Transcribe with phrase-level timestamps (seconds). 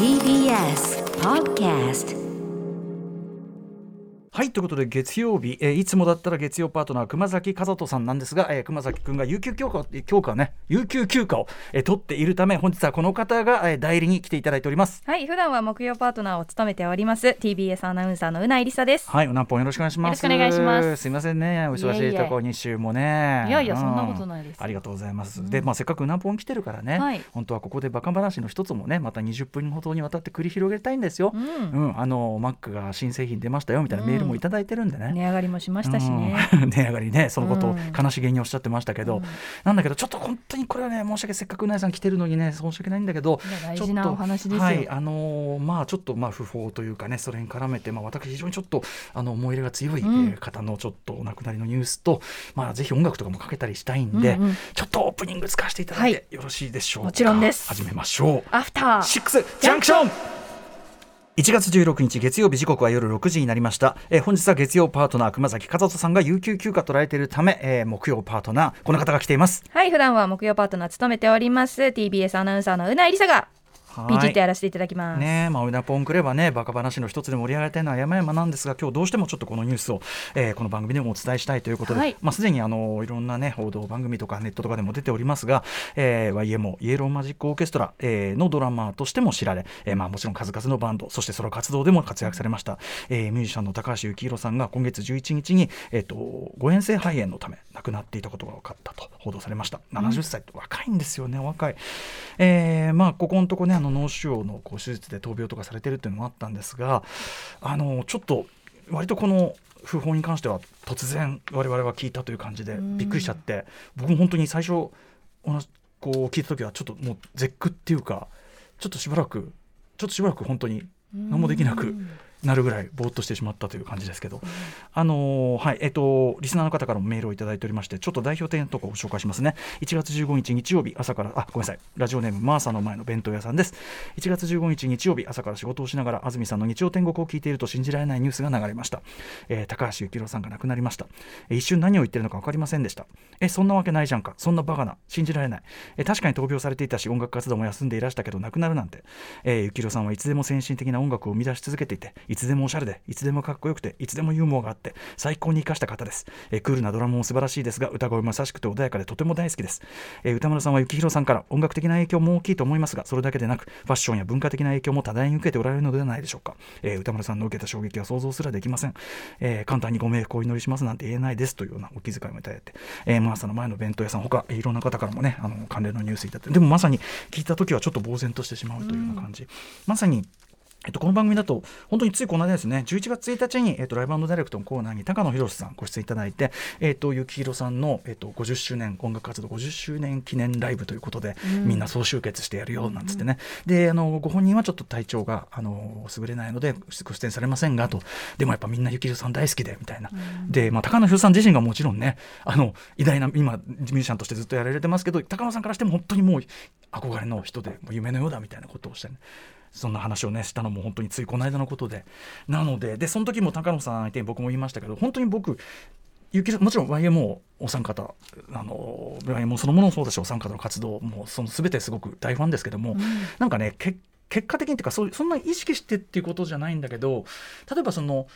[0.00, 2.18] TBS Podcast
[4.40, 19.10] はいということで月曜日、えーいつもだったら月曜パートナー熊崎和人さんなんですが、えー熊崎くんが有給休暇を休暇をね有給休暇を、えー取っているため本日はこの方が、えー代理に来ていただいておりますはい、普段は木曜パートナーを務めております TBS アナウンサーのうないりさです。
[19.10, 20.24] はい、おなぽんよろしくお願いします。
[20.24, 23.44] よろしくお願いしますすいませんね、お忙しいとこ2週もね。
[23.46, 25.44] いやいやうそんなことないですありがとうございます。
[25.50, 31.30] で、まあせっかくうなぽん来てるからね、はい本当はここでバカ話の一つもね、また20分ほどにわたって繰り広げたいんですよ。
[31.34, 35.12] ううんん、あのマックが新製品出ましたよみたいなメールもいただいてるんでね。
[35.12, 36.36] 値上がりもしましたしね。
[36.54, 36.70] うん。
[36.70, 37.78] 値上がりねそのことをうん。
[38.04, 39.24] 悲しげにおっしゃってましたけど、うん。
[39.64, 44.60] なんだけどちょっと本当にこれはね申し訳せっかくうなえさん来てるのにね申し訳ないんだけど大ちょっと事なお話ですよ。
[44.62, 48.82] はいあのーまあちょっとまあ不法というかねそれに絡めてまあ私非常にちょっと
[49.14, 50.02] あの思い入れが強い、
[50.38, 52.20] 方のちょっとお亡くなりのニュースと
[52.54, 54.56] まあぜひ音楽とかもかけたりしたいんで、うんうん。
[54.74, 57.06] ちょっとオープニング使わせていただいて、はよろしいでしょうか。
[57.08, 57.68] もちろんです。
[57.68, 58.44] 始めましょう。
[58.50, 59.02] アフター。
[59.02, 60.04] シックスジャンクショ
[60.36, 60.39] ン
[61.36, 69.62] 1月16日月曜日時刻は夜6時になりました、えー本日は月曜パートナー熊崎和人さんが有給休暇取られているため、えー木曜パートナーこの方が来ています。
[69.70, 71.82] はい、普段は木曜パートナー務めております。
[71.82, 73.46] TBS アナウンサーのうないりさが。
[73.90, 75.20] はい PG ってやらせていただきます。
[75.20, 80.00] ねえ、まあ、うなぽんくればね、バカ話の一つで盛り上がりたいのは山々なんですが、今日どうしてもちょっとこのニュースを、
[80.34, 85.64] えーこの番組でもお伝えしたいということで、はいまあ、すでにあのいろんなね、報道番組とかネットとかでも出ておりますが、
[85.96, 96.14] えー、YMO、イエローマジックオーケストラ、えーのドラマーとしても知られ、えーまあ、もちろん数々のバンド、そしてソロ活動でも活躍されました、えーミュージシャンの高橋幸宏さんが今月11日に、えー、と
[96.58, 99.80] 誤嚥性肺炎のため亡くなっていたことが分かったと報道されました。
[99.92, 101.76] 70歳って若いんですよね、お若い。
[102.38, 107.02] えーまあ、ここのとこね、あの脳腫瘍のこう手術で闘病とかされてるっていうのもあったんですが、
[107.62, 108.46] あのちょっと
[108.90, 112.98] 割とこの訃報に関しては突然我々は聞いたという感じでうん。
[112.98, 113.64] びっくりしちゃって、
[113.96, 114.92] 僕も本当に最初こ
[116.04, 118.28] う聞いた時はちょっともう絶句っていうか、
[118.78, 119.52] ちょっとしばらく
[119.96, 120.82] ちょっとしばらく本当に
[121.14, 121.94] 何もできなく
[122.44, 124.40] なるぐらいぼーっとしてしまったという感じですけど、
[124.92, 129.54] あのーはいえっ、とリスナーの方からもメールをいただいておりましてちょっと代表点とかを紹介しますね。
[129.82, 131.78] 1月15日日曜日朝からあごめんなさい。
[131.96, 133.74] ラジオネームマーサの前の弁当屋さんです。
[134.16, 139.02] 1月15日日曜日朝から仕事をしながら安住さんの日曜天国を聞いていると信じられないニュースが流れました、
[139.48, 141.06] えー高橋幸宏さんが亡くなりました、
[141.48, 143.06] えー一瞬何を言ってるのか分かりませんでした。
[143.40, 144.34] えそんなわけないじゃんか。
[144.36, 144.96] そんなバカな。
[145.08, 145.62] 信じられない、
[145.96, 149.02] え確かに闘病されていたし音楽活動も休んでいらしたけど亡くなるなんて、
[149.44, 159.82] えー、幸宏さんはいつでも先進的な音楽を生み出し続けていていつでもおしゃれでいつでもかっこよくていつでもユーモアがあって最高に生かした方です、えークールなドラムも素晴らしいですが歌声も優しくて穏やかでとても大好きです、
[160.22, 168.94] えー歌丸さんは幸宏さんから音楽的な影響も大きいと思いますがそれだけでなくファッションや文化的な影響も多大に受けておられるのではないでしょうか、えー歌丸さんの受けた衝撃は想像すらできません、
[169.40, 172.74] えー簡単にご冥福をお祈りしますなんて言えないですというようなお気遣いもいただいて、
[173.06, 176.50] えー、マーサの前の弁当屋さん他えーいろんな方からもねあの関連のニュースいただいて。
[176.54, 179.48] でもまさに聞いた時はちょっと呆然としてしまうというような感じ、
[179.86, 180.24] まさに
[180.86, 191.36] えっと、この番組だと、本当についこの間ですね、11月1日に、えっと、ライブダイレクトのコーナーに高野博さんご出演いただいて、えっと、幸宏さんの、えっと、50周年、音楽活動50周年記念ライブということで、
[191.66, 193.36] みんな総集結してやるよ、なんつってね。
[193.66, 196.74] で、あの、ご本人はちょっと体調が、あの、優れないので、
[197.04, 198.00] ご出演されませんが、と。
[198.38, 200.10] でもやっぱみんな幸宏さん大好きで、みたいな。
[200.48, 206.42] で、まあ、高野博さん自身がもちろんね、あの、偉大な、今、ミュージシャンとしてずっとやられてますけど、高野さんからしても本当にもう、
[206.90, 209.14] 憧れの人で、もう夢のようだ、みたいなことをしゃる。
[209.72, 212.04] そんな話をねしたのも本当についこの間のことで。
[212.48, 215.58] なのででその時も高野さん相手に僕も言いましたけど本当に僕
[216.32, 218.14] ゆきもちろん YMO お三方
[218.52, 222.96] あの YMO そのものもそうだしお三方の活動もその全てすごく大ファンですけども、
[223.38, 223.96] なんかねけ
[224.28, 227.24] 結果的にっていうかそうそんな意識してっていうことじゃないんだけど
[227.68, 228.28] 例えばその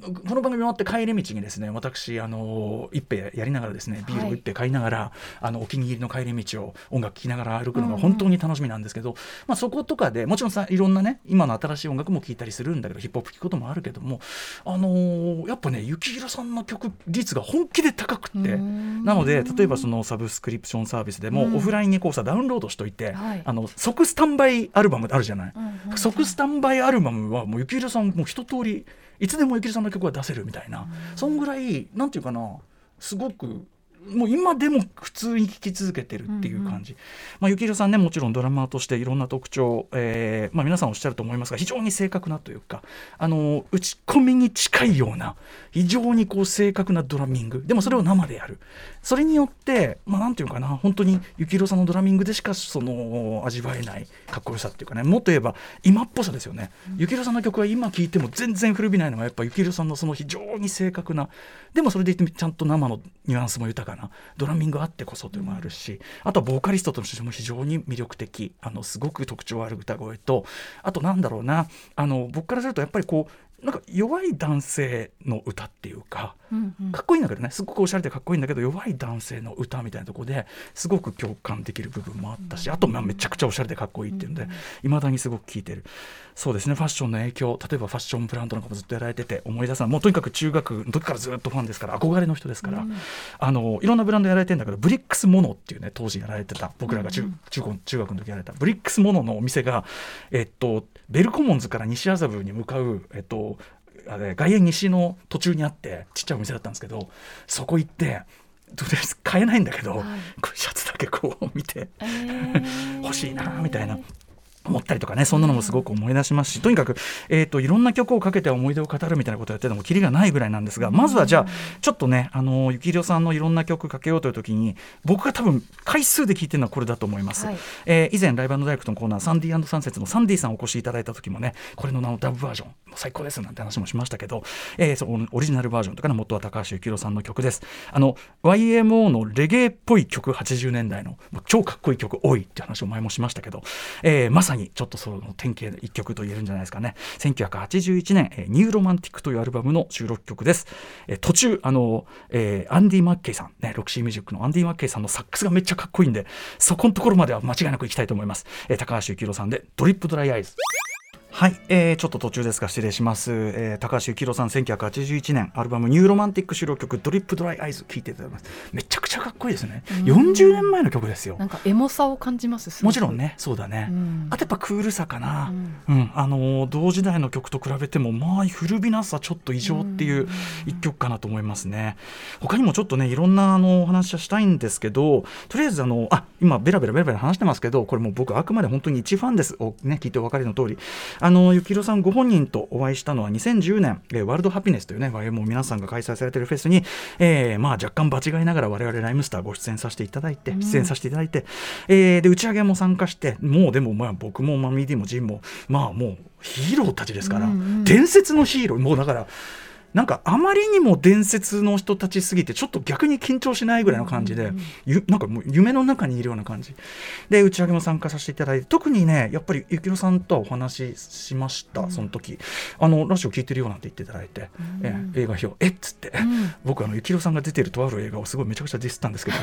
[0.00, 9.16] この番組終わって帰り道にですね私あの一杯やりながらですねビールを一杯買いながら、あのお気に入りの帰り道を音楽聴きながら歩くのが本当に楽しみなんですけど、
[9.46, 14.20] まあ、そことかでもちろんさいろんなね今の新しい音楽も聴いたりするんだけどヒップホップ聴くこともあるけども
[14.64, 21.56] あのーやっぱね幸宏さんの曲率が本気で高くってなので例えばそのサブスクリプションサービスでも、うん。
[21.56, 23.42] オフラインにこうさダウンロードしといて、はい。
[23.44, 25.52] あの即スタンバイアルバムあるじゃない？
[25.56, 28.86] うんうん即スタンバイアルバムはもう幸宏さんもう一通り
[29.20, 30.86] いつでもゆきりさんの曲は出せるみたいな、
[31.16, 32.56] そんぐらいなんていうかな
[32.98, 33.66] すごく
[34.06, 36.96] もう今でも普通に聴き続けてるっていう感じ、
[37.40, 42.82] まあ、幸宏さんねもちろんドラマーとしていろんな特徴、えーまあ、皆さんおっしゃると思いますが非常に正確なというか
[43.18, 45.36] あの打ち込みに近いような
[45.70, 47.62] 非常にこう正確なドラミング。
[47.66, 48.58] でもそれを生でやる。
[49.02, 55.02] それによって、まあ、なんていうかな本当に幸宏さんのドラミングでしかその味わえないかっこよさっていうかね。
[55.02, 56.70] もっと言えば今っぽさですよね。
[56.98, 61.28] 幸宏さんの曲は今聴いても全然古びないのはやっぱ幸宏さんのその非常に正確な
[61.74, 64.10] でもそれでいてちゃんと生のニュアンスも豊かかな。
[64.36, 68.52] ドラミングあってこそというのもあるし、あとはボーカリストとしても非常に魅力的。
[68.60, 70.44] あのすごく特徴ある歌声と
[70.82, 71.68] あとなんだろうな。
[71.96, 73.32] あの僕からするとやっぱりこう
[73.62, 76.92] なんか弱い男性の歌っていうか、うんうん。
[76.92, 77.50] かっこいいんだけどね。
[77.50, 84.42] すごくおしゃれでかっこいいんだけど弱い男性の歌みたいなところですごく共感できる部分もあったし、あとまあめちゃくちゃおしゃれでかっこいいっていうんで
[84.84, 85.84] いま、未だにすごく聴いてる。
[86.34, 86.76] そうですね。
[86.76, 87.58] ファッションの影響。
[87.68, 92.86] 例えばファッションブランドなんかもずっとやられてて思い出すのはもうとにかく中学の時からずっとファンですから憧れの人ですから、
[93.38, 99.84] あのいろんなブランドやられてるんだけどブリックスモノっていうね当時やられてた僕らが中,、中高中学の時やられたブリックスモノのお店が
[100.30, 103.47] えっとベルコモンズから西麻布に向かうえっと
[104.08, 107.08] あれ外苑西の途中にあってちっちゃいお店だったんですけど
[107.46, 108.22] そこ行って
[108.74, 110.08] とりあえず買えないんだけど、はい
[110.54, 113.98] シャツだけこう見てえー欲しいなみたいな。
[114.68, 116.96] 思ったりとかねそんなのもすごく思い出しますしとにかく、
[117.28, 121.46] えー、といろんな曲をかけて思い出を語るみたいなことをやってるのもキリがないぐらいなんですがまずはじゃあ
[121.80, 127.56] ちょっとねあの幸宏さんのいろんな曲かけようという時に僕が多分回数で聴いてるのはこれだと思います、はい。
[127.86, 134.42] えー以前ライブダイレクトのコーナーサンディサンセッツのサンディさんお越しいただいた時もねこれの名のダブバージョン最高ですなんて話もしましたけど、
[134.76, 137.62] えーそのオリジナルバージョンとかね元は高橋幸宏さんの曲です。
[137.92, 141.16] あの YMO のレゲエっぽい曲80年代の
[141.46, 143.62] 超かっこいい曲多いって話を前もしましたけど、
[144.02, 146.94] えーまさにちょっとその典型で一曲と言えるんじゃないですかね。
[147.18, 150.66] 1981年、えー Neuromantic というアルバムの収録曲です、
[151.06, 156.26] え途中あの、えーアンディ・マッケイさんね Roxy Music のアンディ・マッケイさんのサックスがめっちゃかっこいいんで
[156.58, 160.54] そこのところまでは間違いなくいきたいと思います、えー高橋幸宏さんで Drip Dry Eyes。
[161.30, 168.44] はい、えーちょっと途中ですが失礼します、えー高橋幸宏さん1981年アルバム「Neuromantic」収録曲「Drip Dry Eyes」聴いていただきます。
[168.72, 169.84] めちゃくちゃかっこいいですね。
[170.04, 171.36] 40年前の曲ですよ。
[171.38, 172.84] なんかエモさを感じます。
[172.84, 174.26] もちろんねそうだね、うん。
[174.30, 175.52] あとやっぱクールさかな、
[175.88, 180.28] ううんんあのー同時代の曲と比べてもまあ古びなさちょっと異常っていう
[180.66, 181.96] 一曲かなと思いますね。
[182.40, 189.54] 他にもちょっとねいろんなあのお話はしたいんですけどとりあえずあのあ今ベラベラベラベラ話してますけどこれもう僕あくまで本当に一ファンです。
[189.60, 190.78] をね聞いてお分かりの通り
[191.20, 196.84] あの幸宏さんご本人とお会いしたのは2010年、えーワールドハピネスというね YMO 皆さんが開催されているフェスに、
[197.18, 201.44] えーまあ若干場違いながら我々ライムスターご出演させていただいて出演させていただいて、
[201.88, 207.48] えーで打ち上げも参加してもうでもまあ僕もマミーディもジンもまあもうヒーローたちですから、
[207.82, 208.78] 伝説のヒーロー。
[208.78, 209.26] もうだから
[209.94, 214.52] なんかあまりにも伝説の人たちすぎてちょっと逆に緊張しないぐらいの感じで、
[214.86, 216.74] ゆなんかもう夢の中にいるような感じ。
[217.30, 222.38] で打ち上げも参加させていただいて特にねやっぱり幸宏さんとはお話ししました、その時。
[222.78, 224.50] あのラジオ聞いてるよなんて言っていただいて、
[224.82, 225.74] え映画表えっ？
[225.80, 226.12] つって、
[226.64, 229.36] 僕あの幸宏さんが出てるとある映画をすごいめちゃくちゃディスったんですけど、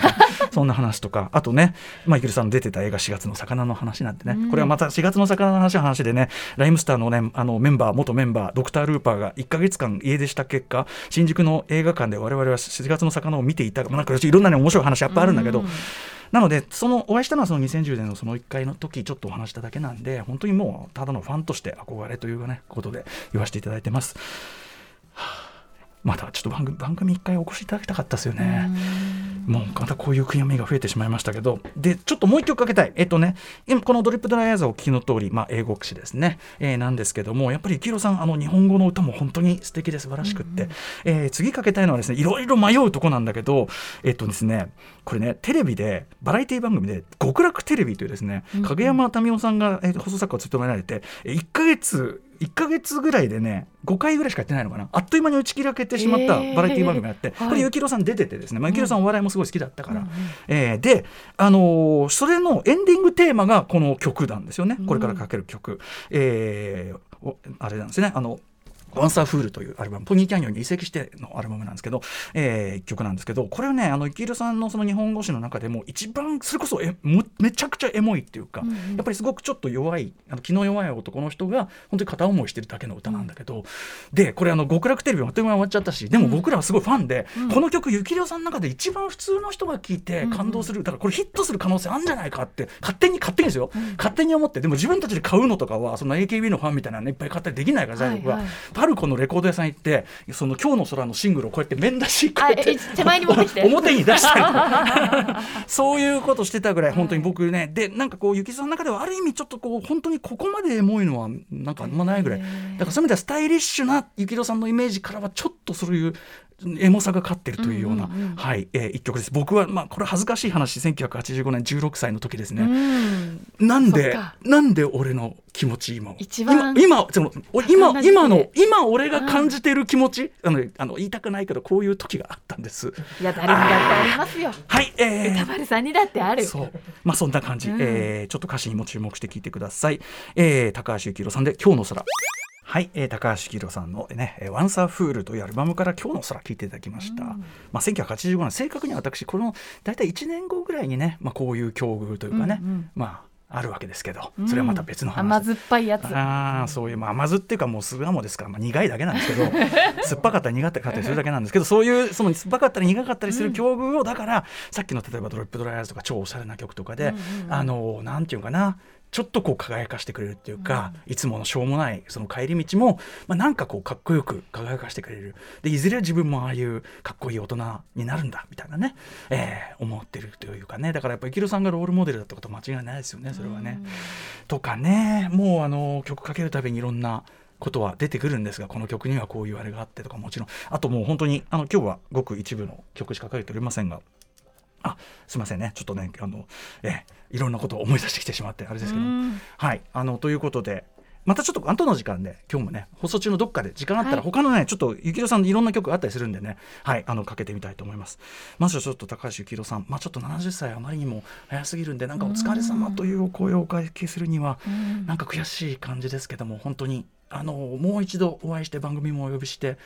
[0.51, 1.29] そんな話とか。
[1.33, 1.75] あとね、
[2.05, 13.83] まあ、幸宏さんの出てた映画4月の魚の話なんてね、これはまた4月の魚の話は話でねライムスターのねあのメンバー元メンバードクター・ルーパーが1か月間家出した結果新宿の映画館で我々は4月の魚を見ていた。
[13.83, 15.63] まあなんかいろんなね面白い話やっぱあるんだけど、
[16.31, 24.15] なのでそのお会いしたのはその2010年のその1回の時ちょっとお話しただけなんで本当にもうただのファンとして憧れというかねことで言わせていただいてます。
[25.13, 25.55] はあ。
[26.03, 28.69] またちょっと番組番組一回お越しいただきたかったですよね。
[29.45, 32.93] もうまたこういう悔やみが増えてしまいましたけど、で、ちょっともう一曲かけたい。
[32.95, 33.35] えっとね、
[33.67, 40.69] 今このドリップドライアイズをお聞きの通り、まあ、英語詞ですね、えーなんですけども、やっぱり幸宏さん、あの、日本語の歌も本当に素敵で素晴らしくって、
[41.03, 43.67] えー次かけたいのはですね、いろいろ迷うとこなんだけど、
[44.03, 44.71] えっとですね、
[45.03, 54.87] これね、テレビで、バラエティ番組で、極楽テレビというですね、影山民生さんが、えー放送作家を務められて、えー1ヶ月、1ヶ月ぐらいでね、5回ぐらいしかやってないのかな。
[54.91, 57.49] あっという間に打ち切られてしまったバラエティ番組があって、はい。
[57.49, 60.07] これ、幸宏さん出ててですね、まあ、幸宏さんお笑いもすごい好きだったから、
[60.47, 61.05] えーで、
[61.37, 65.79] あのーそれのエンディングテーマがこの曲なんですよね、これからかける曲。
[66.11, 68.39] えーおあれなんですね、あの、
[68.95, 72.01] ワンサーフールというアルバム、ポニーキャニオンに移籍してのアルバムなんですけど、
[72.33, 78.61] えー曲なんですけど、これはね、あの、イキルさんのその日本語詞の中でも一番、それこそえもめちゃくちゃエモいっていうか、
[78.95, 83.63] やっぱりすごくちょっと弱い、あの気の弱い男の人が本当に片思いしてるだけの歌なんだけど、
[84.13, 97.99] で、これあの、極楽テレビもあっという間に終わっちゃったし、でも僕らはすごいファンで、この曲、ゆきりょさんの中で一番普通の人が聴いて感動する、だからこれヒットする可能性あるんじゃないかって、勝手に、勝手にですよ、勝手に思って、でも自分たちで買うのとかは、その AKB のファンみたいなのいっぱい買ったりできないから。
[98.35, 103.63] はいはいパルコのレコード屋さん行って、その今日の空のシングルをこうやって面出しこうあやっ手前に持ってきて。
[103.65, 105.45] 表に出したり。
[105.65, 112.39] そういうことしてたぐらい本当に僕ね、でなんかこうゆきさんの中ではある意味ちょっとこう本当にここまでエモいのはなんかあんまないぐらい。
[112.39, 116.13] だからそういう意味ではスタイリッシュなゆきろさんのイメージからはちょっとそういう
[116.79, 119.31] エモさが勝ってるというような、はいえー一曲です。
[119.31, 123.67] 僕は、まあ、これ恥ずかしい話1985年16歳の時ですね、うん。
[123.67, 126.15] なんでなんで俺の気持ち今を？
[126.17, 132.93] 一番今今そのお今今ので今俺が感じている気持ち、あのあの言いたくないけどこういう時があったんです。
[133.19, 134.51] いや誰にだってありますよ。
[134.67, 135.31] はいえー。
[135.33, 136.71] 歌丸さんにだってあるそう。
[137.03, 137.77] まあそんな感じ、うん。
[137.81, 139.99] えーちょっと歌詞にも注目して聞いてください、
[140.35, 142.03] えー高橋幸宏さんで「今日の空」
[142.67, 147.37] はい、えー高橋幸宏さんのね「えーワンサーフール」というアルバムから「今日の空」聞いていただきました、ま
[147.73, 149.53] あ、1985年正確には私この
[149.83, 152.89] 大体1年後ぐらいにね、まあ、こういう境遇というかね、うんうん。
[152.95, 155.19] まああるわけですけどそれはまた別の話。
[155.19, 156.05] 甘酸っぱいやつ。
[156.07, 159.51] ああそういう、まあ、甘酢っていうかもう酢鴨ですから、まあ、苦いだけなんですけど
[160.03, 167.13] 酸っぱかったり苦かったりするだけなんですけどそういうその酸っぱかったり苦かったりする境遇をだから、さっきの例えば「ドロップドライヤーズ」とか超おしゃれな曲とかで、
[167.47, 168.77] あのなんていうかな
[169.15, 175.35] ちょっとこう輝かしてくれるっていうか、いつものしょうもないその帰り道も、まあ、なんかこうかっこよく輝かしてくれる。
[175.61, 177.55] でいずれ自分もああいうかっこいい大人
[177.95, 178.93] になるんだみたいなね、
[179.29, 180.91] えー思ってるというかね。
[180.91, 183.79] だからやっぱり生さんがロールモデルだったことは間違いないですよねそれはね。
[184.49, 187.23] とかねもうあの曲かけるたびにいろんな
[187.59, 190.49] ことは出てくるんですがこの曲にはこういうあれがあってとかもちろん。
[190.69, 194.01] あともう本当にあの今日はごく一部の曲しかかけておりませんが
[194.85, 195.71] あすいませんね。
[195.75, 196.45] ちょっとねあの
[196.83, 199.05] えいろんなことを思い出してきてしまってあれですけど。
[199.05, 199.81] もはい。
[199.93, 200.85] あのということで
[201.25, 204.23] またちょっと後の時間で今日もね放送中のどっかで時間あったらはい。
[204.25, 207.03] 他のね、ちょっと幸宏さんのいろんな曲あったりするんでねはい。
[207.07, 208.19] あのかけてみたいと思います。
[208.59, 209.85] まずはちょっと高橋幸宏さん。
[209.89, 214.59] まあちょっと70歳あまりにも早すぎるんでなんかお疲れ様というお声をおかけするには
[215.07, 219.77] なんか悔しい感じですけども本当にあのもう一度お会いして番組もお呼びして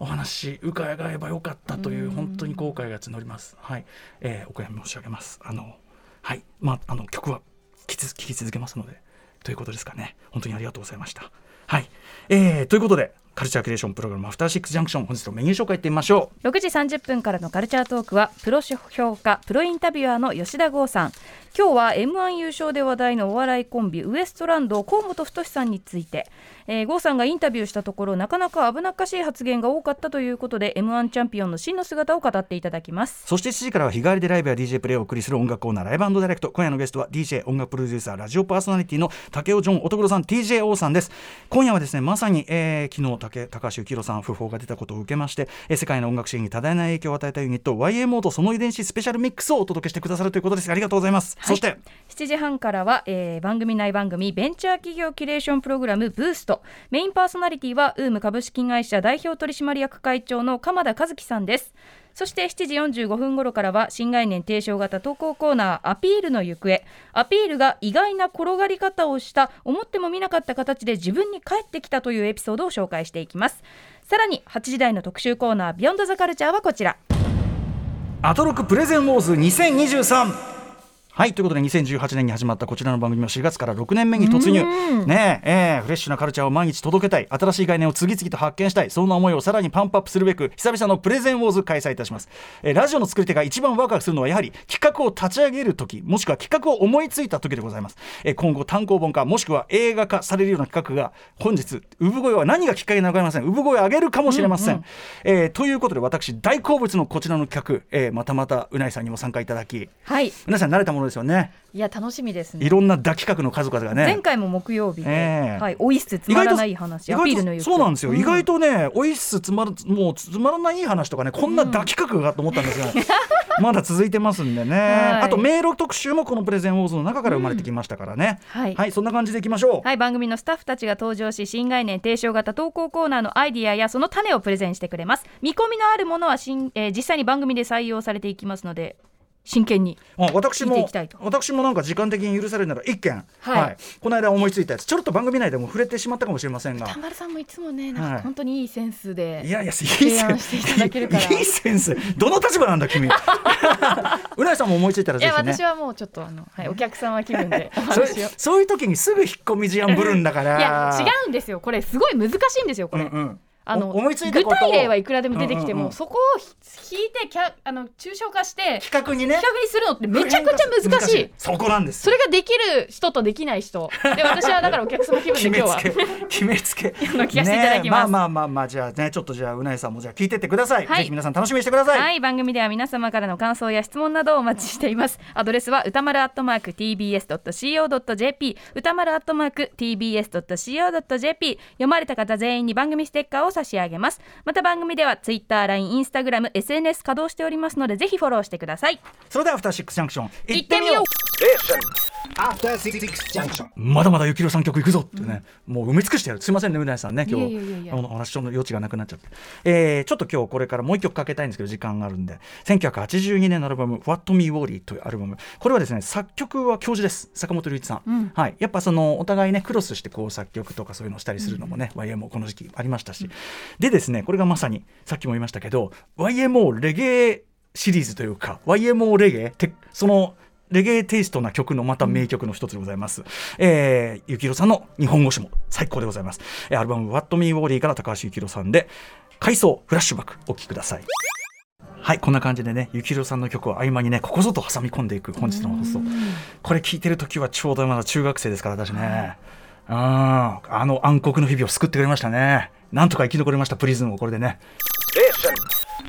[0.00, 3.56] お話伺えばよかったという本当に後悔が募ります。
[3.60, 3.84] はい、
[4.20, 5.40] えーお悔やみ申し上げます。
[5.42, 5.76] あの
[6.22, 7.40] はい、まああの曲は
[7.86, 9.00] 聴き続けますので
[9.42, 10.16] ということですかね。
[10.30, 11.30] 本当にありがとうございました。
[11.66, 11.88] はい、
[12.28, 16.48] えーということでカルチャークリエーションプログラムアフターシックスジャンクション本日のメニュー紹介いってみましょう。
[16.48, 21.12] 6時30分からのカルチャートークはプロ評価プロインタビュアーの吉田剛さん。
[21.56, 26.28] 今日は M1 優勝で話題のお笑いコンビウエストランド河本太さんについて、
[26.66, 33.24] えー、郷さんがインタビューしたところなかなか危なっかしい発言が多かったということで M1 チャンピオンの真の姿を語っていただきます。
[33.26, 41.10] そして7時からは日替わりでライブや DJ プレイをお送りする音楽コーナーライブダイレクト今夜のゲストは DJ 音楽プロデューサーラジオパーソナリティの竹尾ジョン乙黒さん TJO さんです。
[41.48, 50.70] 今夜はですねまさに、えー昨日竹高橋幸宏さん訃報が出たことを受けまして、えー世界の音楽シーンに多大な影響を与えたユニット YMO とその遺伝子スペシャルミックスをお届けしてくださるということです。
[50.70, 51.78] ありがとうございます、そして。
[52.08, 56.62] 7時半からは、えー番組内番組ベンチャー企業キュレーションプログラムブースト。
[56.90, 61.74] メインパーソナリティはウーム株式会社代表取締役会長の鎌田和樹さんです
[62.18, 66.82] そして7時45分頃からは新概念提唱型投稿コーナーアピールの行方。
[67.12, 73.62] アピールが意外な転がり方をした思ってもみなかった形で自分に返ってきたというエピソードを紹介していきます。
[74.02, 76.96] さらに8時台の特集コーナービヨンドザカルチャーはこちら。
[78.22, 80.57] アトロクプレゼンウォーズ2023
[81.18, 84.62] はいということで2018年に始まったこちらの番組も4月から6年目に突入。
[85.04, 87.26] ねええーフレッシュなカルチャーを毎日届けたい。
[87.28, 88.90] 新しい概念を次々と発見したい。
[88.90, 92.28] そんな思いをさらにパンプアップするべく久々のプレゼンウォーズ開催いたします、
[92.62, 103.42] えーラジオの作り手が一番ワクワクするのはやはり企画を立ち上げる時もしくは企画を思いついた時でございます、えー今後単行本化もしくは映画化されるような企画が本日産声は何がきっかけなのかりません。
[103.42, 104.84] 産声を上げるかもしれません、
[105.24, 110.32] えーということで私大好物のこちらの企画、えーまたまたうないさんにも参加いただきはい。
[110.46, 111.52] 皆さん慣れたものですよね。
[111.74, 112.64] いや楽しみですね。
[112.64, 114.04] いろんな抱き企画の数々がね。
[114.04, 115.60] 前回も木曜日で、ええ。
[115.60, 118.18] はい、おいっすつまらない話意外とアピールの行方そうなんですよ、ん。
[118.18, 122.92] 意外とねおいっすつまるもうつまらない話とかねこんな抱き企画がと思ったんですが、
[123.60, 124.86] まだ続いてますんでね、は
[125.20, 125.22] い。
[125.22, 128.92] あとメール特集もこのプレゼンウォーズの中から生まれてきましたからね、はい。
[128.92, 135.24] そんな感じでいきましょう、はい番組のスタッフたちが登場し新概念提唱型投稿コーナーのアイディアやその種をプレゼンしてくれます。
[135.42, 138.96] 見込みのあるものは新、えー実際に番組で採用されていきますので
[139.44, 140.86] 真剣にあ私も
[141.20, 143.76] 私もなんか時間的に許されるなら一件、はい。
[144.00, 144.84] この間思いついたやつ。
[144.84, 146.86] ちょろっと番組内でも触れてしまったかもしれませんが。
[146.86, 148.16] 田丸さんもいつもねなんはい。
[148.18, 150.24] か本当にいいセンスで、いやいやいい提センス。
[150.24, 151.96] 案していいいセンス。
[152.18, 153.08] どの立場なんだ君。
[154.36, 155.52] うなえさんも思いついたらいやぜひね。
[155.54, 157.70] 私はもうちょっとあの、はい、お客様気分で。
[158.36, 161.60] そういう時にすぐ引っ込み思案ぶるんだからいや違うんですよ。
[161.60, 164.70] これすごい難しいんですよこれ、うんうんあのお思いついた具ことを。
[164.70, 165.92] 体例はいくらでも出てきても、うんうんうん。
[165.92, 169.36] そこをひ引いてキャあの抽象化して企画にね。
[169.36, 171.30] 企画にするのってめちゃくちゃ難しい。
[171.38, 173.90] そこなんですそれができる人とできない人。
[174.16, 175.76] で私はだからお客様気分で今日は。
[175.76, 175.90] つけ
[176.28, 176.94] 決めつけ。
[177.18, 177.82] の聞かせていただきます。
[177.82, 180.98] ねえまあまあまあまあじゃあねちょっとじゃあうなえさんもじゃあ聞いてってください、はい。
[180.98, 185.18] ぜひ皆さん楽しみにしてください、はい番組では皆様からの感想や質問などをお待ちしています。
[185.34, 194.20] アドレスは歌丸アットマーク tbs.co.jp 歌丸アットマーク tbs.co.jp 読まれた方全員に番組ステッカーを差し上げます。
[194.44, 199.00] また番組ではツイッター LINE インスタグラム SNS 稼働しておりますのでぜひフォローしてください。
[199.28, 201.27] それではアフターシックスジャンクション行ってみよう。
[202.36, 202.98] After Six
[203.32, 203.68] Junction.
[203.76, 207.78] まだまだゆきろさん曲いくぞってね、もう埋め尽くしてやるすいませんねうなえさんね今日いやいやいや。
[207.78, 209.28] いやあのお話の余地がなくなっちゃって、
[209.64, 215.36] えーちょっと今日これからもう一曲かけたいんですけど時間があるんで1982年のアルバム「What Me Worry」というアルバム。
[215.60, 217.30] これはですね作曲は教授です。
[217.34, 223.30] 坂本龍一さん、はい、やっぱそのお互いねクロスしてこう作曲とかそういうのをしたりするのもね、YMO この時期ありましたし、
[223.78, 230.34] でですねこれがまさにさっきも言いましたけど YMO レゲエシリーズというか YMO レゲエってその
[230.70, 233.24] レゲエテイストな曲のまた名曲の一つでございます。
[233.58, 236.40] えー、ゆきろさんの日本語詞も最高でございます。
[236.70, 238.88] えーアルバム What Me Worry から高橋ゆきろさんで、
[239.38, 241.04] 回想フラッシュバックお聴きください。
[242.00, 246.00] はい、こんな感じでね、ゆきろさんの曲を合間にね、ここぞと挟み込んでいく本日の放送。
[246.62, 249.36] これ聞いてる時はちょうどまだ中学生ですから、私ね。
[249.88, 252.70] うん、あの暗黒の日々を救ってくれましたね。
[252.92, 254.58] なんとか生き残りました、プリズンをこれでね。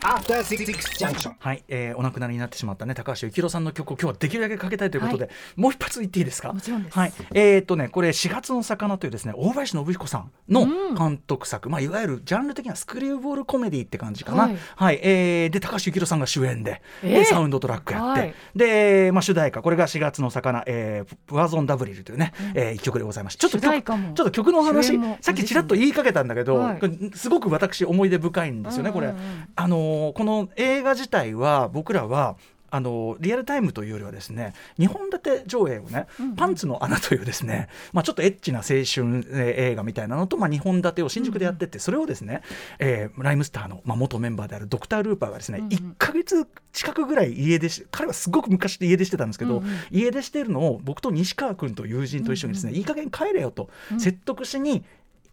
[0.02, 0.66] After Six
[0.98, 1.34] Junction.
[1.40, 6.54] はい、えーお亡くなりになってしまったね高橋幸宏さんの曲を今日はできるだけかけたいということで、もう一発言っていいですか？
[6.54, 6.98] もちろんです。
[6.98, 7.14] はい。
[7.34, 10.66] えーっとねこれ4月の魚というですね大林信彦さんの
[10.96, 14.44] 監督作、まあいわゆるジャンル的にはスクリューボールコメディって感じかな。
[14.44, 14.96] ははい。
[14.96, 17.12] い、えーで高橋幸宏さんが主演で,、えー。
[17.16, 18.34] でサウンドトラックやって、はい。
[18.56, 19.62] で、まあ、主題歌。
[19.62, 23.38] これが4月の魚、えー、プワゾンダブリルというね、えー一曲でございます。
[23.38, 26.70] ちょっとちょっと曲の話さっきちらっと言いかけたんだけど、
[27.16, 29.08] すごく私思い出深いんですよね、これ。
[29.08, 29.22] うんうん。
[29.22, 32.38] うんあのーこの映画自体は僕らは
[32.72, 42.42] あのリアルタイムというよりはですね2本立て上映をね「パンツの穴」というですね、まあ、ちょっとエッチな青春、えー映画みたいなのと、まあ、2本立てを新宿でやってて、それをですね、
[42.80, 54.84] えーライムスターの、まあ、元メンバーであるドクター・ルーパーがですね、1か月近くぐらい家出し彼はすごく昔で家出してたんですけど、家出してるのを僕と西川君と友人と一緒にですね、いい加減帰れよと説得しに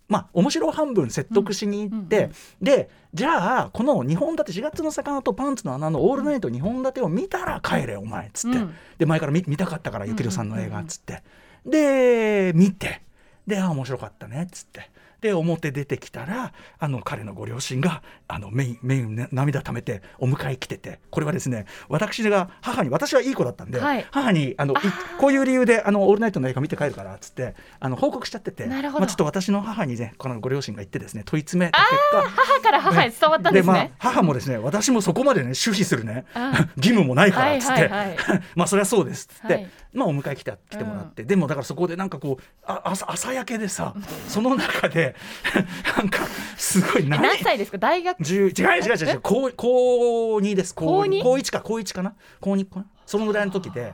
[0.08, 8.74] まあ、面白半分説得しに行って、でじゃあこの2本立て4月の魚とパンツの穴のオールナイト2本立てを見たら帰れお前っつって、うん。
[8.98, 11.22] で前から見見たかったからゆきろさんの映画っつって、
[11.64, 13.02] で見て。
[13.46, 14.90] であ面白かったねっつって。
[15.26, 24.06] で表出てきたらあの彼のご両親があのメインメインね涙溜めてお迎え来ててこれはですね私が母に私はいい子だったんで、はい。
[24.10, 24.76] 母にあのい
[25.18, 38.42] こういう理由であのオールナイトの映画見て帰るからっつってあの報告しちゃっててまあ、ちょっと私の母にねこのご両親が言ってですね問い詰めた結果母から母へ伝わったんですまあね、母もですね私もそこまでね守秘するねあ義務もないからっつって、はいはいはい。
[38.54, 39.70] まあそれはそうですっつって、はい。
[39.92, 43.94] まあお迎え来て来てもらって、でもだからそこでなんかこうあ朝朝焼けでさ
[44.28, 45.15] その中で
[45.96, 46.26] なんか
[46.56, 47.22] すごいえ何？
[47.22, 47.78] 何歳ですか？
[47.78, 49.20] 大学？10違う違う違う違う。
[49.22, 50.74] 高高2です。
[50.74, 51.22] 高高二？
[51.22, 51.60] 高1か。
[51.60, 52.14] 高1かな？
[52.40, 52.86] 高2かな？
[53.06, 53.92] そのぐらいの時で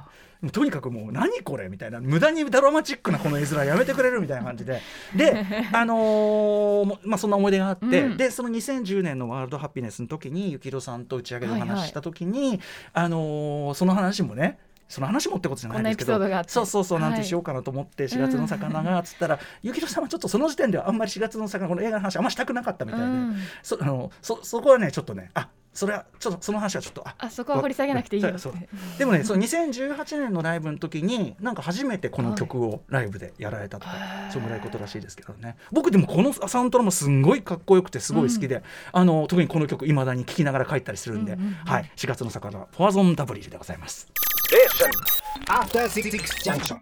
[0.52, 2.00] とにかくもう何これみたいな。
[2.00, 4.80] 無駄にドラマチックなこの絵面やめてくれるみたいな感じで。
[5.14, 8.16] であのーもまあそんな思い出があって、うん。
[8.16, 11.68] でその2010年のワールドハピネスの時にゆきろさんと打ち上げでおはいはい。
[11.70, 12.60] 話しした時に、
[12.92, 14.58] あのーその話もね
[14.92, 23.36] その話もってことじゃないんですけどそうそうそうなんはいてしようかなと思って4月の魚がつったら、ゆきろさんはちょっとその時点ではあんまり4月の魚この映画の話あんましたくなかったみたいで、うん。
[23.62, 28.30] そあのそそこはねちょっとねあそれはちょっとその話はちょっとああそこは掘り下げなくていいよ。
[28.98, 33.94] でもねその2018年のライブの時になんか初めてこの曲をライブでやられたとか、
[34.30, 35.56] そのぐらいことらしいですけどね。
[35.70, 41.90] 僕でもこのサウンドラもすんごいかっこよくてすごい好きで、あの特にこの曲いまだに聴きながら帰ったりするんで、はい。
[41.96, 44.12] 4月の魚ポワゾンダブリルでございます
[45.48, 46.80] After Six Junction.